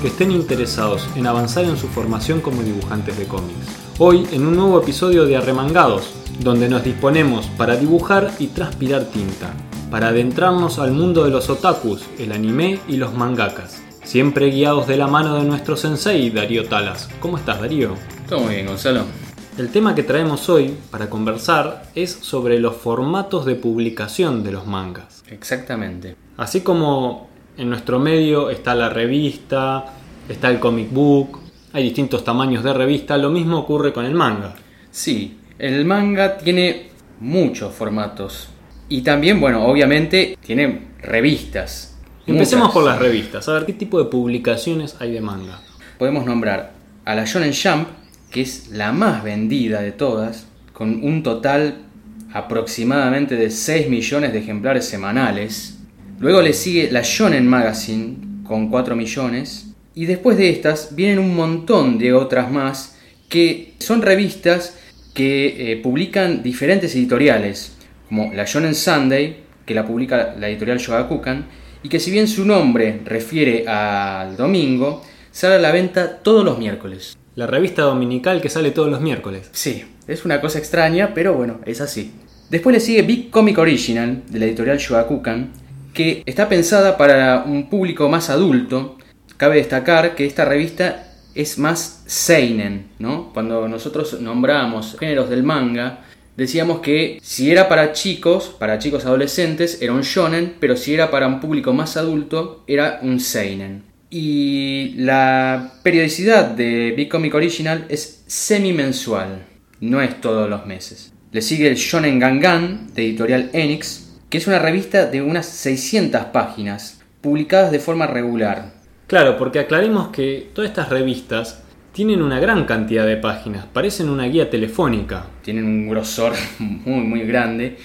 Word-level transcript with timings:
que 0.00 0.08
estén 0.08 0.30
interesados 0.30 1.06
en 1.14 1.26
avanzar 1.26 1.64
en 1.64 1.76
su 1.76 1.86
formación 1.86 2.40
como 2.40 2.62
dibujantes 2.62 3.18
de 3.18 3.26
cómics. 3.26 3.66
Hoy 3.98 4.26
en 4.32 4.46
un 4.46 4.56
nuevo 4.56 4.80
episodio 4.80 5.26
de 5.26 5.36
Arremangados, 5.36 6.14
donde 6.40 6.70
nos 6.70 6.84
disponemos 6.84 7.46
para 7.58 7.76
dibujar 7.76 8.30
y 8.38 8.46
transpirar 8.48 9.04
tinta, 9.04 9.52
para 9.90 10.08
adentrarnos 10.08 10.78
al 10.78 10.92
mundo 10.92 11.24
de 11.24 11.30
los 11.30 11.50
otakus, 11.50 12.02
el 12.18 12.32
anime 12.32 12.80
y 12.88 12.96
los 12.96 13.12
mangakas, 13.12 13.82
siempre 14.02 14.50
guiados 14.50 14.86
de 14.86 14.96
la 14.96 15.06
mano 15.06 15.34
de 15.36 15.44
nuestro 15.44 15.76
sensei 15.76 16.30
Darío 16.30 16.66
Talas. 16.66 17.10
¿Cómo 17.20 17.36
estás 17.36 17.60
Darío? 17.60 17.94
Todo 18.26 18.40
muy 18.40 18.54
bien, 18.54 18.66
Gonzalo. 18.68 19.04
El 19.58 19.68
tema 19.70 19.94
que 19.94 20.02
traemos 20.02 20.48
hoy 20.48 20.74
para 20.90 21.10
conversar 21.10 21.82
es 21.94 22.10
sobre 22.10 22.58
los 22.58 22.76
formatos 22.76 23.44
de 23.44 23.56
publicación 23.56 24.42
de 24.42 24.52
los 24.52 24.66
mangas. 24.66 25.22
Exactamente. 25.28 26.16
Así 26.38 26.62
como 26.62 27.29
en 27.60 27.68
nuestro 27.68 27.98
medio 27.98 28.48
está 28.48 28.74
la 28.74 28.88
revista, 28.88 29.84
está 30.30 30.48
el 30.48 30.58
comic 30.58 30.90
book, 30.90 31.40
hay 31.74 31.84
distintos 31.84 32.24
tamaños 32.24 32.64
de 32.64 32.72
revista, 32.72 33.18
lo 33.18 33.28
mismo 33.28 33.58
ocurre 33.58 33.92
con 33.92 34.06
el 34.06 34.14
manga. 34.14 34.54
Sí, 34.90 35.38
el 35.58 35.84
manga 35.84 36.38
tiene 36.38 36.88
muchos 37.20 37.74
formatos. 37.74 38.48
Y 38.88 39.02
también, 39.02 39.38
bueno, 39.40 39.66
obviamente 39.66 40.38
tiene 40.44 40.88
revistas. 41.02 41.98
Empecemos 42.26 42.68
Muchas. 42.68 42.74
por 42.74 42.84
las 42.84 42.98
revistas, 42.98 43.46
a 43.46 43.52
ver 43.52 43.66
qué 43.66 43.74
tipo 43.74 43.98
de 43.98 44.06
publicaciones 44.06 44.96
hay 44.98 45.12
de 45.12 45.20
manga. 45.20 45.60
Podemos 45.98 46.24
nombrar 46.24 46.72
a 47.04 47.14
la 47.14 47.26
Shonen 47.26 47.52
Jump, 47.52 47.88
que 48.30 48.40
es 48.40 48.70
la 48.70 48.92
más 48.92 49.22
vendida 49.22 49.82
de 49.82 49.92
todas, 49.92 50.46
con 50.72 51.04
un 51.04 51.22
total 51.22 51.82
aproximadamente 52.32 53.36
de 53.36 53.50
6 53.50 53.90
millones 53.90 54.32
de 54.32 54.38
ejemplares 54.38 54.86
semanales. 54.86 55.79
Luego 56.20 56.42
le 56.42 56.52
sigue 56.52 56.90
la 56.90 57.00
Shonen 57.02 57.48
Magazine, 57.48 58.42
con 58.44 58.68
4 58.68 58.94
millones. 58.94 59.68
Y 59.94 60.04
después 60.04 60.36
de 60.36 60.50
estas 60.50 60.94
vienen 60.94 61.18
un 61.18 61.34
montón 61.34 61.96
de 61.98 62.12
otras 62.12 62.52
más, 62.52 62.98
que 63.30 63.72
son 63.78 64.02
revistas 64.02 64.78
que 65.14 65.72
eh, 65.72 65.76
publican 65.78 66.42
diferentes 66.42 66.94
editoriales, 66.94 67.72
como 68.06 68.34
la 68.34 68.44
Shonen 68.44 68.74
Sunday, 68.74 69.44
que 69.64 69.72
la 69.72 69.86
publica 69.86 70.34
la 70.38 70.50
editorial 70.50 70.76
Shogakukan, 70.76 71.46
y 71.82 71.88
que 71.88 71.98
si 71.98 72.10
bien 72.10 72.28
su 72.28 72.44
nombre 72.44 73.00
refiere 73.06 73.66
al 73.66 74.36
domingo, 74.36 75.02
sale 75.30 75.54
a 75.54 75.58
la 75.58 75.72
venta 75.72 76.18
todos 76.18 76.44
los 76.44 76.58
miércoles. 76.58 77.16
La 77.34 77.46
revista 77.46 77.80
dominical 77.82 78.42
que 78.42 78.50
sale 78.50 78.72
todos 78.72 78.90
los 78.90 79.00
miércoles. 79.00 79.48
Sí, 79.52 79.84
es 80.06 80.26
una 80.26 80.42
cosa 80.42 80.58
extraña, 80.58 81.14
pero 81.14 81.32
bueno, 81.32 81.62
es 81.64 81.80
así. 81.80 82.12
Después 82.50 82.74
le 82.74 82.80
sigue 82.80 83.00
Big 83.00 83.30
Comic 83.30 83.56
Original, 83.56 84.22
de 84.28 84.38
la 84.38 84.44
editorial 84.44 84.76
Shogakukan, 84.76 85.52
que 85.92 86.22
está 86.26 86.48
pensada 86.48 86.96
para 86.96 87.44
un 87.46 87.68
público 87.68 88.08
más 88.08 88.30
adulto. 88.30 88.98
Cabe 89.36 89.56
destacar 89.56 90.14
que 90.14 90.26
esta 90.26 90.44
revista 90.44 91.06
es 91.34 91.58
más 91.58 92.02
seinen. 92.06 92.90
Cuando 93.32 93.68
nosotros 93.68 94.20
nombramos 94.20 94.96
géneros 94.98 95.30
del 95.30 95.42
manga, 95.42 96.00
decíamos 96.36 96.80
que 96.80 97.18
si 97.22 97.50
era 97.50 97.68
para 97.68 97.92
chicos, 97.92 98.54
para 98.58 98.78
chicos 98.78 99.04
adolescentes, 99.04 99.80
era 99.80 99.92
un 99.92 100.02
shonen, 100.02 100.56
pero 100.60 100.76
si 100.76 100.94
era 100.94 101.10
para 101.10 101.26
un 101.26 101.40
público 101.40 101.72
más 101.72 101.96
adulto, 101.96 102.64
era 102.66 103.00
un 103.02 103.20
seinen. 103.20 103.84
Y 104.10 104.94
la 104.96 105.74
periodicidad 105.84 106.46
de 106.46 106.92
Big 106.96 107.08
Comic 107.08 107.32
Original 107.34 107.86
es 107.88 108.24
semi-mensual, 108.26 109.46
no 109.80 110.02
es 110.02 110.20
todos 110.20 110.50
los 110.50 110.66
meses. 110.66 111.12
Le 111.30 111.42
sigue 111.42 111.68
el 111.68 111.76
Shonen 111.76 112.18
Gangan 112.18 112.92
de 112.92 113.04
editorial 113.04 113.50
Enix, 113.52 114.09
que 114.30 114.38
es 114.38 114.46
una 114.46 114.60
revista 114.60 115.06
de 115.06 115.22
unas 115.22 115.46
600 115.46 116.26
páginas, 116.26 117.02
publicadas 117.20 117.72
de 117.72 117.80
forma 117.80 118.06
regular. 118.06 118.72
Claro, 119.08 119.36
porque 119.36 119.58
aclaremos 119.58 120.08
que 120.08 120.50
todas 120.54 120.70
estas 120.70 120.88
revistas 120.88 121.64
tienen 121.92 122.22
una 122.22 122.38
gran 122.38 122.64
cantidad 122.64 123.04
de 123.04 123.16
páginas, 123.16 123.66
parecen 123.66 124.08
una 124.08 124.26
guía 124.26 124.48
telefónica. 124.48 125.26
Tienen 125.42 125.64
un 125.64 125.88
grosor 125.88 126.34
muy 126.60 127.00
muy 127.00 127.20
grande. 127.24 127.76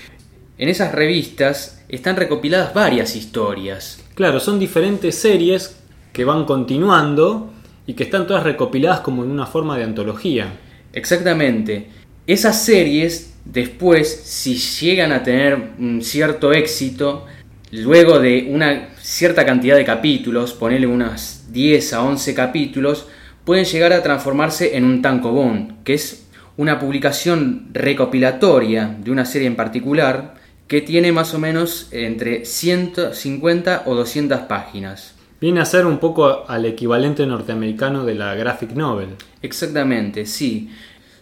En 0.59 0.69
esas 0.69 0.93
revistas 0.93 1.83
están 1.89 2.15
recopiladas 2.15 2.75
varias 2.75 3.15
historias. 3.15 4.03
Claro, 4.13 4.39
son 4.39 4.59
diferentes 4.59 5.15
series 5.15 5.75
que 6.13 6.25
van 6.25 6.45
continuando 6.45 7.51
y 7.87 7.95
que 7.95 8.03
están 8.03 8.27
todas 8.27 8.43
recopiladas 8.43 8.99
como 8.99 9.23
en 9.23 9.31
una 9.31 9.47
forma 9.47 9.77
de 9.77 9.83
antología. 9.83 10.53
Exactamente. 10.93 11.89
Esas 12.27 12.63
series 12.63 13.34
después, 13.45 14.09
si 14.25 14.55
llegan 14.55 15.11
a 15.11 15.23
tener 15.23 15.71
un 15.79 16.01
cierto 16.01 16.51
éxito, 16.51 17.25
luego 17.71 18.19
de 18.19 18.47
una 18.49 18.89
cierta 18.99 19.45
cantidad 19.45 19.75
de 19.75 19.85
capítulos, 19.85 20.53
ponerle 20.53 20.87
unas 20.87 21.45
10 21.51 21.93
a 21.93 22.03
11 22.03 22.33
capítulos, 22.33 23.07
pueden 23.45 23.65
llegar 23.65 23.93
a 23.93 24.03
transformarse 24.03 24.75
en 24.75 24.83
un 24.83 25.01
tankobon, 25.01 25.77
que 25.83 25.93
es 25.93 26.27
una 26.57 26.79
publicación 26.79 27.69
recopilatoria 27.73 28.95
de 28.99 29.11
una 29.11 29.25
serie 29.25 29.47
en 29.47 29.55
particular 29.55 30.35
que 30.67 30.81
tiene 30.81 31.11
más 31.11 31.33
o 31.33 31.39
menos 31.39 31.89
entre 31.91 32.45
150 32.45 33.83
o 33.85 33.95
200 33.95 34.41
páginas. 34.41 35.15
Viene 35.39 35.59
a 35.59 35.65
ser 35.65 35.85
un 35.85 35.99
poco 35.99 36.45
al 36.47 36.65
equivalente 36.65 37.25
norteamericano 37.25 38.05
de 38.05 38.15
la 38.15 38.33
graphic 38.35 38.71
novel. 38.71 39.09
Exactamente, 39.41 40.25
sí. 40.25 40.71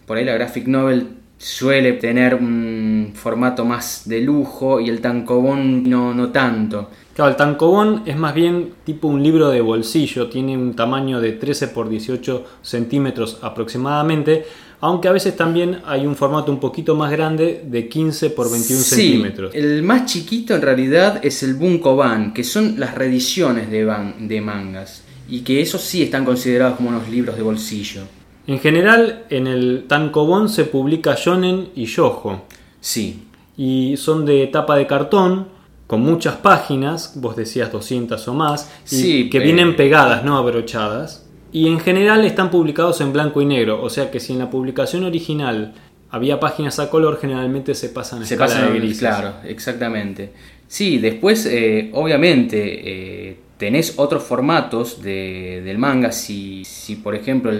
Por 0.06 0.16
ahí 0.16 0.24
la 0.24 0.34
graphic 0.34 0.66
novel 0.66 1.08
suele 1.38 1.94
tener 1.94 2.34
un 2.34 3.12
formato 3.14 3.64
más 3.64 4.02
de 4.08 4.20
lujo 4.20 4.80
y 4.80 4.88
el 4.88 5.00
tankobon 5.00 5.88
no, 5.88 6.14
no 6.14 6.30
tanto. 6.30 6.90
Claro, 7.14 7.30
el 7.30 7.36
tankobon 7.36 8.02
es 8.06 8.16
más 8.16 8.34
bien 8.34 8.70
tipo 8.84 9.08
un 9.08 9.22
libro 9.22 9.50
de 9.50 9.60
bolsillo, 9.60 10.28
tiene 10.28 10.56
un 10.56 10.74
tamaño 10.74 11.20
de 11.20 11.32
13 11.32 11.68
por 11.68 11.88
18 11.88 12.44
centímetros 12.62 13.38
aproximadamente, 13.42 14.44
aunque 14.80 15.08
a 15.08 15.12
veces 15.12 15.36
también 15.36 15.80
hay 15.86 16.06
un 16.06 16.16
formato 16.16 16.50
un 16.50 16.60
poquito 16.60 16.94
más 16.96 17.10
grande 17.12 17.62
de 17.66 17.88
15 17.88 18.30
por 18.30 18.50
21 18.50 18.82
Sí, 18.82 18.94
centímetros. 18.96 19.54
El 19.54 19.82
más 19.82 20.06
chiquito 20.06 20.54
en 20.54 20.62
realidad 20.62 21.20
es 21.24 21.42
el 21.42 21.54
Bunkoban, 21.54 22.32
que 22.34 22.42
son 22.44 22.78
las 22.78 22.94
reediciones 22.94 23.70
de, 23.70 23.86
ban- 23.86 24.14
de 24.28 24.40
mangas. 24.40 25.02
Y 25.28 25.40
que 25.40 25.60
esos 25.62 25.80
sí 25.80 26.02
están 26.02 26.24
considerados 26.24 26.76
como 26.76 26.90
unos 26.90 27.08
libros 27.08 27.36
de 27.36 27.42
bolsillo. 27.42 28.02
En 28.46 28.58
general, 28.58 29.24
en 29.30 29.46
el 29.46 29.84
tankobon 29.88 30.48
se 30.48 30.64
publica 30.64 31.16
shonen 31.18 31.70
y 31.74 31.86
yojo, 31.86 32.42
Sí, 32.80 33.24
y 33.56 33.96
son 33.96 34.26
de 34.26 34.46
tapa 34.48 34.76
de 34.76 34.86
cartón, 34.86 35.48
con 35.86 36.02
muchas 36.02 36.36
páginas, 36.36 37.12
vos 37.16 37.36
decías 37.36 37.72
200 37.72 38.28
o 38.28 38.34
más, 38.34 38.70
y 38.84 38.96
Sí, 38.96 39.30
que 39.30 39.38
eh. 39.38 39.40
vienen 39.40 39.76
pegadas, 39.76 40.24
no 40.24 40.36
abrochadas. 40.36 41.26
Y 41.52 41.68
en 41.68 41.78
general 41.80 42.24
están 42.24 42.50
publicados 42.50 43.00
en 43.00 43.12
blanco 43.12 43.40
y 43.40 43.46
negro, 43.46 43.82
o 43.82 43.88
sea 43.88 44.10
que 44.10 44.20
si 44.20 44.32
en 44.32 44.40
la 44.40 44.50
publicación 44.50 45.04
original 45.04 45.72
había 46.10 46.38
páginas 46.38 46.78
a 46.78 46.90
color, 46.90 47.18
generalmente 47.20 47.74
se 47.74 47.88
pasan 47.88 48.22
a 48.22 48.26
se 48.26 48.36
pasan 48.36 48.72
de 48.72 48.78
grises. 48.78 48.98
Claro, 48.98 49.34
exactamente. 49.44 50.32
Sí, 50.68 50.98
después, 50.98 51.46
eh, 51.46 51.90
obviamente, 51.94 52.58
eh, 53.30 53.36
tenés 53.58 53.94
otros 53.98 54.22
formatos 54.22 55.02
de- 55.02 55.62
del 55.64 55.78
manga. 55.78 56.12
Si, 56.12 56.64
si 56.64 56.96
por 56.96 57.14
ejemplo, 57.14 57.50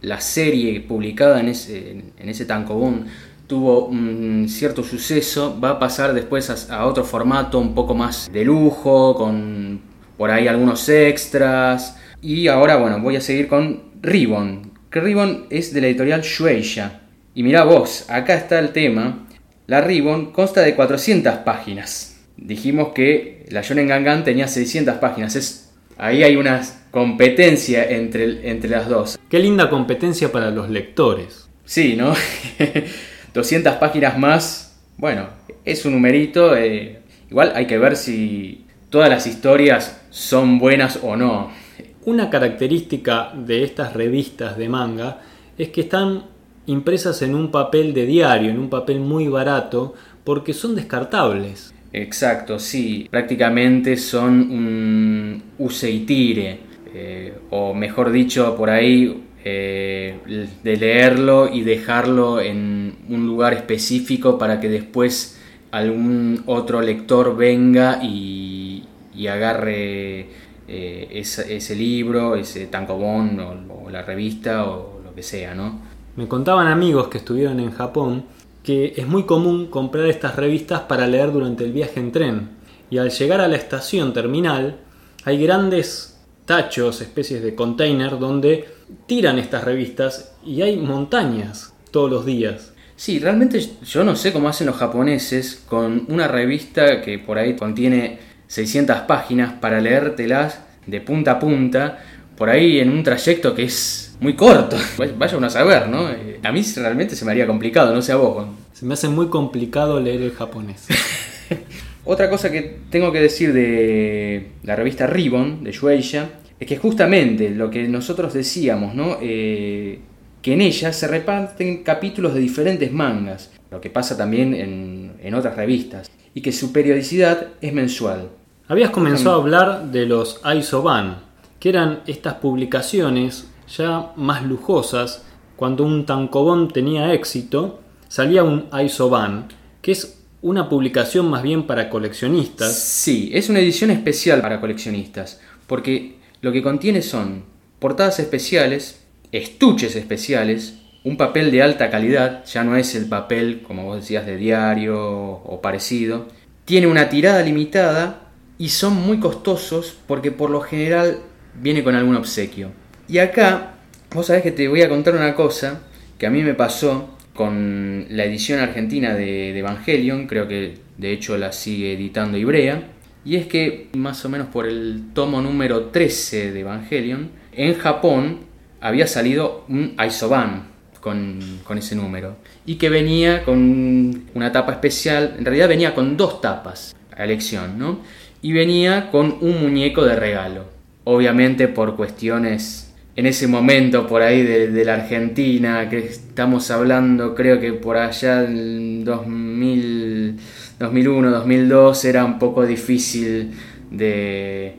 la 0.00 0.20
serie 0.20 0.80
publicada 0.80 1.40
en 1.40 1.48
ese, 1.48 1.90
en 2.18 2.28
ese 2.28 2.44
tankobon 2.44 3.06
tuvo 3.46 3.86
un 3.86 4.46
cierto 4.48 4.82
suceso, 4.82 5.58
va 5.62 5.70
a 5.70 5.78
pasar 5.78 6.12
después 6.14 6.50
a, 6.70 6.76
a 6.76 6.86
otro 6.86 7.04
formato 7.04 7.58
un 7.58 7.74
poco 7.74 7.94
más 7.94 8.28
de 8.32 8.44
lujo, 8.44 9.14
con 9.14 9.80
por 10.16 10.30
ahí 10.30 10.48
algunos 10.48 10.88
extras. 10.88 11.96
Y 12.22 12.48
ahora, 12.48 12.76
bueno, 12.76 13.00
voy 13.00 13.16
a 13.16 13.20
seguir 13.20 13.46
con 13.48 13.82
Ribbon. 14.02 14.72
Que 14.90 15.00
Ribbon 15.00 15.46
es 15.50 15.72
de 15.74 15.80
la 15.80 15.86
editorial 15.88 16.22
Shueisha. 16.22 17.00
Y 17.34 17.42
mirá 17.42 17.64
vos, 17.64 18.06
acá 18.08 18.34
está 18.34 18.58
el 18.58 18.70
tema. 18.70 19.26
La 19.66 19.80
Ribbon 19.80 20.32
consta 20.32 20.62
de 20.62 20.74
400 20.74 21.34
páginas. 21.38 22.15
Dijimos 22.36 22.88
que 22.94 23.46
la 23.50 23.62
Shonen 23.62 23.88
Gangan 23.88 24.24
tenía 24.24 24.48
600 24.48 24.96
páginas. 24.96 25.36
Es, 25.36 25.72
ahí 25.96 26.22
hay 26.22 26.36
una 26.36 26.62
competencia 26.90 27.84
entre, 27.84 28.50
entre 28.50 28.70
las 28.70 28.88
dos. 28.88 29.18
Qué 29.28 29.38
linda 29.38 29.70
competencia 29.70 30.30
para 30.30 30.50
los 30.50 30.68
lectores. 30.70 31.48
Sí, 31.64 31.96
¿no? 31.96 32.14
200 33.34 33.74
páginas 33.76 34.18
más. 34.18 34.78
Bueno, 34.98 35.28
es 35.64 35.84
un 35.84 35.92
numerito. 35.92 36.56
eh, 36.56 37.00
igual 37.30 37.52
hay 37.54 37.66
que 37.66 37.78
ver 37.78 37.96
si 37.96 38.66
todas 38.90 39.08
las 39.08 39.26
historias 39.26 40.00
son 40.10 40.58
buenas 40.58 41.00
o 41.02 41.16
no. 41.16 41.50
Una 42.04 42.30
característica 42.30 43.32
de 43.34 43.64
estas 43.64 43.94
revistas 43.94 44.56
de 44.56 44.68
manga 44.68 45.22
es 45.58 45.70
que 45.70 45.80
están 45.80 46.24
impresas 46.66 47.22
en 47.22 47.34
un 47.34 47.50
papel 47.50 47.94
de 47.94 48.06
diario, 48.06 48.50
en 48.50 48.58
un 48.58 48.70
papel 48.70 49.00
muy 49.00 49.28
barato, 49.28 49.94
porque 50.24 50.52
son 50.52 50.74
descartables. 50.76 51.74
Exacto, 51.96 52.58
sí, 52.58 53.08
prácticamente 53.10 53.96
son 53.96 54.50
un 54.50 55.42
use 55.56 55.90
y 55.90 56.04
eh, 56.92 57.32
o 57.48 57.72
mejor 57.72 58.10
dicho, 58.10 58.54
por 58.54 58.68
ahí 58.68 59.24
eh, 59.42 60.18
de 60.62 60.76
leerlo 60.76 61.48
y 61.50 61.62
dejarlo 61.62 62.42
en 62.42 62.96
un 63.08 63.26
lugar 63.26 63.54
específico 63.54 64.36
para 64.36 64.60
que 64.60 64.68
después 64.68 65.40
algún 65.70 66.42
otro 66.44 66.82
lector 66.82 67.34
venga 67.34 67.98
y, 68.02 68.84
agarre 69.26 70.26
eh, 70.68 71.08
ese, 71.10 71.76
libro, 71.76 72.36
ese 72.36 72.66
tankobon 72.66 73.40
o, 73.40 73.84
o 73.86 73.90
la 73.90 74.02
revista 74.02 74.66
o 74.66 75.00
lo 75.02 75.14
que 75.14 75.22
sea, 75.22 75.54
¿no? 75.54 75.80
Me 76.14 76.28
contaban 76.28 76.66
amigos 76.66 77.08
que 77.08 77.16
estuvieron 77.16 77.58
en 77.58 77.70
Japón 77.70 78.35
que 78.66 78.94
es 78.96 79.06
muy 79.06 79.26
común 79.26 79.68
comprar 79.68 80.06
estas 80.06 80.34
revistas 80.34 80.80
para 80.80 81.06
leer 81.06 81.30
durante 81.30 81.64
el 81.64 81.72
viaje 81.72 82.00
en 82.00 82.10
tren. 82.10 82.48
Y 82.90 82.98
al 82.98 83.10
llegar 83.10 83.40
a 83.40 83.46
la 83.46 83.54
estación 83.54 84.12
terminal 84.12 84.78
hay 85.24 85.40
grandes 85.40 86.18
tachos, 86.46 87.00
especies 87.00 87.44
de 87.44 87.54
container, 87.54 88.18
donde 88.18 88.68
tiran 89.06 89.38
estas 89.38 89.62
revistas 89.62 90.34
y 90.44 90.62
hay 90.62 90.76
montañas 90.78 91.74
todos 91.92 92.10
los 92.10 92.26
días. 92.26 92.72
Sí, 92.96 93.20
realmente 93.20 93.60
yo 93.84 94.02
no 94.02 94.16
sé 94.16 94.32
cómo 94.32 94.48
hacen 94.48 94.66
los 94.66 94.76
japoneses 94.76 95.62
con 95.68 96.04
una 96.08 96.26
revista 96.26 97.02
que 97.02 97.20
por 97.20 97.38
ahí 97.38 97.54
contiene 97.54 98.18
600 98.48 99.02
páginas 99.02 99.52
para 99.60 99.80
leértelas 99.80 100.60
de 100.86 101.00
punta 101.00 101.32
a 101.32 101.38
punta, 101.38 102.04
por 102.36 102.50
ahí 102.50 102.80
en 102.80 102.90
un 102.90 103.04
trayecto 103.04 103.54
que 103.54 103.64
es 103.64 104.05
muy 104.20 104.34
corto. 104.34 104.76
Vaya 105.18 105.36
uno 105.36 105.46
a 105.46 105.50
saber, 105.50 105.88
¿no? 105.88 106.10
Eh, 106.10 106.40
a 106.42 106.52
mí 106.52 106.62
realmente 106.76 107.16
se 107.16 107.24
me 107.24 107.32
haría 107.32 107.46
complicado, 107.46 107.94
no 107.94 108.02
sé 108.02 108.12
a 108.12 108.16
vos. 108.16 108.46
Se 108.72 108.84
me 108.84 108.94
hace 108.94 109.08
muy 109.08 109.28
complicado 109.28 110.00
leer 110.00 110.22
el 110.22 110.32
japonés. 110.32 110.86
Otra 112.04 112.30
cosa 112.30 112.50
que 112.50 112.78
tengo 112.90 113.10
que 113.10 113.20
decir 113.20 113.52
de 113.52 114.52
la 114.62 114.76
revista 114.76 115.06
Ribbon, 115.06 115.64
de 115.64 115.72
Shueisha, 115.72 116.30
es 116.58 116.66
que 116.66 116.76
justamente 116.76 117.50
lo 117.50 117.70
que 117.70 117.88
nosotros 117.88 118.32
decíamos, 118.32 118.94
¿no? 118.94 119.18
Eh, 119.20 120.00
que 120.40 120.52
en 120.52 120.60
ella 120.60 120.92
se 120.92 121.08
reparten 121.08 121.82
capítulos 121.82 122.34
de 122.34 122.40
diferentes 122.40 122.92
mangas, 122.92 123.50
lo 123.70 123.80
que 123.80 123.90
pasa 123.90 124.16
también 124.16 124.54
en, 124.54 125.14
en 125.20 125.34
otras 125.34 125.56
revistas, 125.56 126.10
y 126.34 126.40
que 126.40 126.52
su 126.52 126.72
periodicidad 126.72 127.48
es 127.60 127.72
mensual. 127.72 128.28
Habías 128.68 128.90
comenzado 128.90 129.32
a 129.32 129.42
hablar 129.42 129.90
de 129.90 130.06
los 130.06 130.40
Aisoban, 130.44 131.18
que 131.58 131.70
eran 131.70 132.00
estas 132.06 132.34
publicaciones 132.34 133.48
ya 133.68 134.12
más 134.16 134.44
lujosas, 134.44 135.24
cuando 135.56 135.84
un 135.84 136.06
tankobon 136.06 136.68
tenía 136.68 137.12
éxito, 137.12 137.80
salía 138.08 138.44
un 138.44 138.66
Aisoban, 138.70 139.48
que 139.82 139.92
es 139.92 140.22
una 140.42 140.68
publicación 140.68 141.28
más 141.28 141.42
bien 141.42 141.66
para 141.66 141.88
coleccionistas. 141.88 142.78
Sí, 142.78 143.30
es 143.32 143.48
una 143.48 143.60
edición 143.60 143.90
especial 143.90 144.40
para 144.40 144.60
coleccionistas, 144.60 145.40
porque 145.66 146.18
lo 146.40 146.52
que 146.52 146.62
contiene 146.62 147.02
son 147.02 147.44
portadas 147.78 148.20
especiales, 148.20 149.00
estuches 149.32 149.96
especiales, 149.96 150.78
un 151.04 151.16
papel 151.16 151.50
de 151.50 151.62
alta 151.62 151.90
calidad, 151.90 152.44
ya 152.44 152.64
no 152.64 152.76
es 152.76 152.94
el 152.94 153.06
papel, 153.06 153.62
como 153.62 153.84
vos 153.84 153.96
decías, 153.96 154.26
de 154.26 154.36
diario 154.36 154.98
o 154.98 155.60
parecido, 155.62 156.26
tiene 156.64 156.88
una 156.88 157.08
tirada 157.08 157.42
limitada 157.42 158.22
y 158.58 158.70
son 158.70 158.94
muy 158.94 159.20
costosos 159.20 159.96
porque 160.06 160.32
por 160.32 160.50
lo 160.50 160.60
general 160.60 161.18
viene 161.60 161.84
con 161.84 161.94
algún 161.94 162.16
obsequio. 162.16 162.72
Y 163.08 163.18
acá, 163.18 163.74
vos 164.12 164.26
sabés 164.26 164.42
que 164.42 164.50
te 164.50 164.66
voy 164.66 164.82
a 164.82 164.88
contar 164.88 165.14
una 165.14 165.34
cosa 165.34 165.82
que 166.18 166.26
a 166.26 166.30
mí 166.30 166.42
me 166.42 166.54
pasó 166.54 167.16
con 167.34 168.06
la 168.10 168.24
edición 168.24 168.58
argentina 168.58 169.14
de, 169.14 169.56
Evangelion, 169.56 170.26
creo 170.26 170.48
que 170.48 170.78
de 170.96 171.12
hecho 171.12 171.36
la 171.36 171.52
sigue 171.52 171.92
editando 171.92 172.36
Ibrea, 172.36 172.88
y 173.24 173.36
es 173.36 173.46
que 173.46 173.88
más 173.96 174.24
o 174.24 174.28
menos 174.28 174.48
por 174.48 174.66
el 174.66 175.10
tomo 175.12 175.40
número 175.40 175.86
13 175.86 176.52
de 176.52 176.60
Evangelion, 176.60 177.30
en 177.52 177.74
Japón 177.74 178.40
había 178.80 179.06
salido 179.06 179.64
un 179.68 179.94
Aisoban 179.98 180.68
con, 181.00 181.38
con, 181.64 181.78
ese 181.78 181.94
número, 181.94 182.36
y 182.64 182.76
que 182.76 182.88
venía 182.88 183.44
con 183.44 184.24
una 184.34 184.50
tapa 184.50 184.72
especial, 184.72 185.36
en 185.38 185.44
realidad 185.44 185.68
venía 185.68 185.94
con 185.94 186.16
dos 186.16 186.40
tapas 186.40 186.96
a 187.16 187.24
elección, 187.24 187.78
¿no? 187.78 188.00
Y 188.42 188.52
venía 188.52 189.10
con 189.10 189.38
un 189.40 189.62
muñeco 189.62 190.04
de 190.04 190.16
regalo. 190.16 190.64
Obviamente 191.04 191.68
por 191.68 191.96
cuestiones 191.96 192.85
en 193.16 193.24
ese 193.24 193.48
momento 193.48 194.06
por 194.06 194.20
ahí 194.20 194.42
de, 194.42 194.84
la 194.84 194.94
Argentina, 194.94 195.88
que 195.88 195.98
estamos 195.98 196.70
hablando 196.70 197.34
creo 197.34 197.58
que 197.58 197.72
por 197.72 197.96
allá 197.96 198.44
en 198.44 199.04
2000, 199.04 200.36
2001, 200.78 201.30
2002 201.30 202.04
era 202.04 202.24
un 202.26 202.38
poco 202.38 202.66
difícil 202.66 203.52
de 203.90 204.76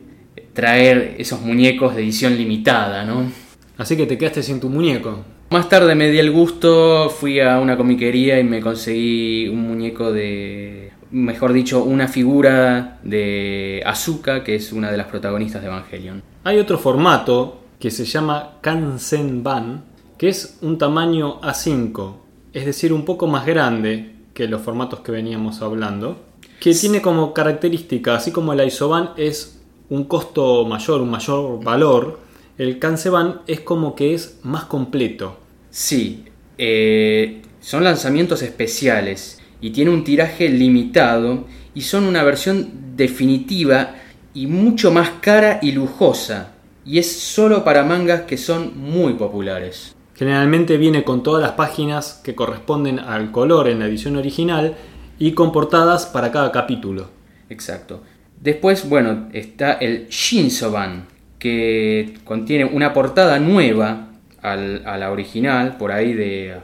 traer 0.54 1.16
esos 1.18 1.42
muñecos 1.42 1.96
de 1.96 2.04
edición 2.04 2.38
limitada, 2.38 3.04
¿no? 3.04 3.32
Así 3.78 3.98
que 3.98 4.06
te 4.06 4.18
quedaste 4.18 4.44
sin 4.44 4.60
tu 4.60 4.70
muñeco. 4.70 5.24
Más 5.50 5.68
tarde 5.68 5.96
me 5.96 6.12
di 6.12 6.20
el 6.20 6.32
gusto, 6.32 7.10
fui 7.10 7.40
a 7.40 7.60
una 7.60 7.76
comiquería 7.76 8.40
y 8.40 8.44
me 8.44 8.60
conseguí 8.60 9.48
un 9.48 9.62
muñeco 9.62 10.12
de, 10.12 10.92
mejor 11.10 11.54
dicho, 11.54 11.84
una 11.84 12.08
figura 12.08 13.00
de 13.04 13.82
Azuka, 13.86 14.44
que 14.44 14.56
es 14.56 14.74
una 14.74 14.92
de 14.92 14.98
las 14.98 15.08
protagonistas 15.08 15.62
de 15.62 15.70
Evangelion. 15.70 16.22
Hay 16.44 16.60
otro 16.60 16.78
formato 16.78 17.67
que 17.80 17.92
se 17.92 18.06
llama 18.06 18.58
Kansenban, 18.62 19.84
que 20.18 20.30
es 20.30 20.58
un 20.62 20.78
tamaño 20.78 21.40
A5, 21.42 22.16
es 22.54 22.66
decir, 22.66 22.92
un 22.92 23.06
poco 23.06 23.28
más 23.28 23.46
grande 23.46 24.16
que 24.34 24.48
los 24.48 24.62
formatos 24.62 25.02
que 25.02 25.12
veníamos 25.12 25.62
hablando, 25.62 26.18
que 26.60 26.74
tiene 26.74 27.02
como 27.02 27.34
característica, 27.34 28.16
así 28.16 28.32
como 28.32 28.54
el 28.54 28.66
Isoban 28.66 29.12
es 29.16 29.62
un 29.90 30.06
costo 30.06 30.66
mayor, 30.66 31.02
un 31.02 31.12
mayor 31.12 31.64
valor, 31.64 32.20
el 32.58 32.80
Kansenban 32.80 33.42
es 33.46 33.60
como 33.60 33.96
que 33.96 34.16
es 34.16 34.40
más 34.42 34.66
completo. 34.66 35.38
Sí, 35.70 36.26
eh, 36.58 37.44
son 37.60 37.84
lanzamientos 37.84 38.42
especiales 38.42 39.40
y 39.62 39.70
tiene 39.70 39.92
un 39.92 40.04
tiraje 40.04 40.50
limitado 40.50 41.46
y 41.76 41.82
son 41.82 42.06
una 42.06 42.24
versión 42.24 42.96
definitiva 42.96 43.96
y 44.34 44.48
mucho 44.48 44.92
más 44.92 45.12
cara 45.22 45.60
y 45.62 45.74
lujosa 45.74 46.57
y 46.88 47.00
es 47.00 47.20
solo 47.20 47.66
para 47.66 47.84
mangas 47.84 48.22
que 48.22 48.38
son 48.38 48.80
muy 48.80 49.14
populares. 49.14 49.94
Generalmente 50.16 50.78
viene 50.78 51.04
con 51.04 51.22
todas 51.22 51.42
las 51.42 51.52
páginas 51.52 52.22
que 52.24 52.34
corresponden 52.34 52.98
al 52.98 53.32
color 53.32 53.68
en 53.68 53.80
la 53.80 53.88
edición 53.88 54.16
original 54.16 54.76
y 55.20 55.34
con 55.34 55.52
portadas 55.52 56.06
para 56.06 56.32
cada 56.32 56.52
capítulo. 56.52 57.10
Exacto. 57.50 58.04
Después, 58.40 58.88
bueno, 58.88 59.28
está 59.34 59.74
el 59.74 60.08
Shinsoban, 60.08 61.08
que 61.38 62.18
contiene 62.24 62.66
una 62.66 62.94
portada 62.94 63.38
nueva 63.40 64.12
a 64.42 64.56
la 64.56 65.12
original, 65.12 65.76
por 65.78 65.92
ahí 65.92 66.14
de, 66.14 66.56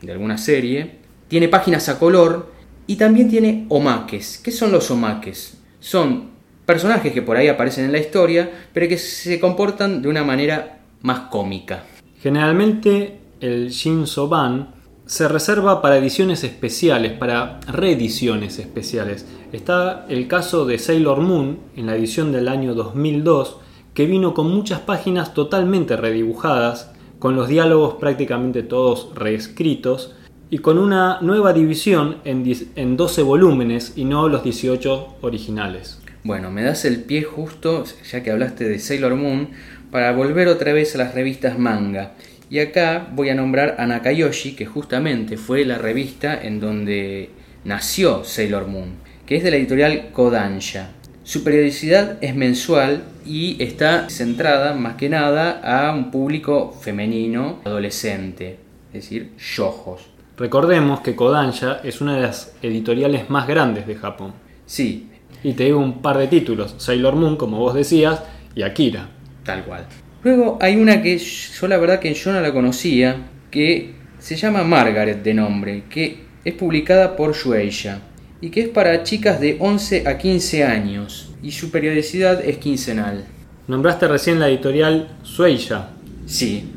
de 0.00 0.12
alguna 0.12 0.38
serie. 0.38 0.96
Tiene 1.28 1.46
páginas 1.46 1.88
a 1.88 2.00
color 2.00 2.52
y 2.88 2.96
también 2.96 3.30
tiene 3.30 3.66
omakes. 3.68 4.40
¿Qué 4.42 4.50
son 4.50 4.72
los 4.72 4.90
omakes? 4.90 5.58
Son 5.78 6.31
personajes 6.66 7.12
que 7.12 7.22
por 7.22 7.36
ahí 7.36 7.48
aparecen 7.48 7.84
en 7.84 7.92
la 7.92 7.98
historia, 7.98 8.50
pero 8.72 8.88
que 8.88 8.98
se 8.98 9.40
comportan 9.40 10.02
de 10.02 10.08
una 10.08 10.24
manera 10.24 10.80
más 11.02 11.20
cómica. 11.30 11.84
Generalmente 12.20 13.18
el 13.40 13.70
Shinsoban 13.70 14.74
se 15.06 15.28
reserva 15.28 15.82
para 15.82 15.98
ediciones 15.98 16.44
especiales, 16.44 17.12
para 17.12 17.60
reediciones 17.66 18.58
especiales. 18.58 19.26
Está 19.52 20.06
el 20.08 20.28
caso 20.28 20.64
de 20.64 20.78
Sailor 20.78 21.20
Moon 21.20 21.58
en 21.76 21.86
la 21.86 21.96
edición 21.96 22.32
del 22.32 22.48
año 22.48 22.74
2002, 22.74 23.58
que 23.94 24.06
vino 24.06 24.32
con 24.32 24.50
muchas 24.50 24.80
páginas 24.80 25.34
totalmente 25.34 25.96
redibujadas, 25.96 26.92
con 27.18 27.36
los 27.36 27.48
diálogos 27.48 27.94
prácticamente 27.94 28.62
todos 28.62 29.10
reescritos, 29.14 30.14
y 30.48 30.58
con 30.58 30.76
una 30.76 31.18
nueva 31.22 31.54
división 31.54 32.18
en, 32.24 32.44
en 32.76 32.96
12 32.96 33.22
volúmenes 33.22 33.94
y 33.96 34.04
no 34.04 34.28
los 34.28 34.44
18 34.44 35.16
originales. 35.22 36.01
Bueno, 36.24 36.52
me 36.52 36.62
das 36.62 36.84
el 36.84 37.02
pie 37.02 37.24
justo, 37.24 37.84
ya 38.08 38.22
que 38.22 38.30
hablaste 38.30 38.68
de 38.68 38.78
Sailor 38.78 39.16
Moon, 39.16 39.48
para 39.90 40.12
volver 40.12 40.46
otra 40.46 40.72
vez 40.72 40.94
a 40.94 40.98
las 40.98 41.14
revistas 41.14 41.58
manga. 41.58 42.12
Y 42.48 42.60
acá 42.60 43.08
voy 43.12 43.30
a 43.30 43.34
nombrar 43.34 43.76
a 43.78 43.86
Nakayoshi, 43.86 44.54
que 44.54 44.64
justamente 44.64 45.36
fue 45.36 45.64
la 45.64 45.78
revista 45.78 46.40
en 46.40 46.60
donde 46.60 47.30
nació 47.64 48.22
Sailor 48.22 48.68
Moon, 48.68 48.94
que 49.26 49.36
es 49.36 49.42
de 49.42 49.50
la 49.50 49.56
editorial 49.56 50.10
Kodansha. 50.12 50.90
Su 51.24 51.42
periodicidad 51.42 52.18
es 52.20 52.36
mensual 52.36 53.02
y 53.26 53.60
está 53.60 54.08
centrada 54.08 54.74
más 54.74 54.94
que 54.94 55.08
nada 55.08 55.60
a 55.60 55.92
un 55.92 56.12
público 56.12 56.72
femenino 56.72 57.60
adolescente, 57.64 58.58
es 58.92 59.02
decir, 59.02 59.32
shojos. 59.38 60.08
Recordemos 60.36 61.00
que 61.00 61.16
Kodansha 61.16 61.80
es 61.82 62.00
una 62.00 62.14
de 62.14 62.22
las 62.22 62.54
editoriales 62.62 63.28
más 63.28 63.48
grandes 63.48 63.86
de 63.86 63.96
Japón. 63.96 64.34
Sí, 64.66 65.08
y 65.42 65.52
te 65.52 65.64
digo 65.64 65.78
un 65.78 66.02
par 66.02 66.18
de 66.18 66.28
títulos, 66.28 66.74
Sailor 66.78 67.16
Moon, 67.16 67.36
como 67.36 67.58
vos 67.58 67.74
decías, 67.74 68.22
y 68.54 68.62
Akira. 68.62 69.08
Tal 69.44 69.64
cual. 69.64 69.86
Luego 70.22 70.58
hay 70.60 70.76
una 70.76 71.02
que 71.02 71.18
yo 71.18 71.68
la 71.68 71.78
verdad 71.78 71.98
que 71.98 72.14
yo 72.14 72.32
no 72.32 72.40
la 72.40 72.52
conocía, 72.52 73.16
que 73.50 73.94
se 74.18 74.36
llama 74.36 74.62
Margaret 74.62 75.22
de 75.22 75.34
nombre, 75.34 75.84
que 75.90 76.24
es 76.44 76.54
publicada 76.54 77.16
por 77.16 77.34
Shueisha 77.34 78.00
y 78.40 78.50
que 78.50 78.62
es 78.62 78.68
para 78.68 79.02
chicas 79.02 79.40
de 79.40 79.56
11 79.58 80.04
a 80.06 80.18
15 80.18 80.64
años 80.64 81.32
y 81.42 81.50
su 81.50 81.70
periodicidad 81.70 82.44
es 82.44 82.58
quincenal. 82.58 83.24
Nombraste 83.66 84.06
recién 84.06 84.38
la 84.38 84.48
editorial 84.48 85.16
Shueisha. 85.24 85.90
Sí. 86.26 86.70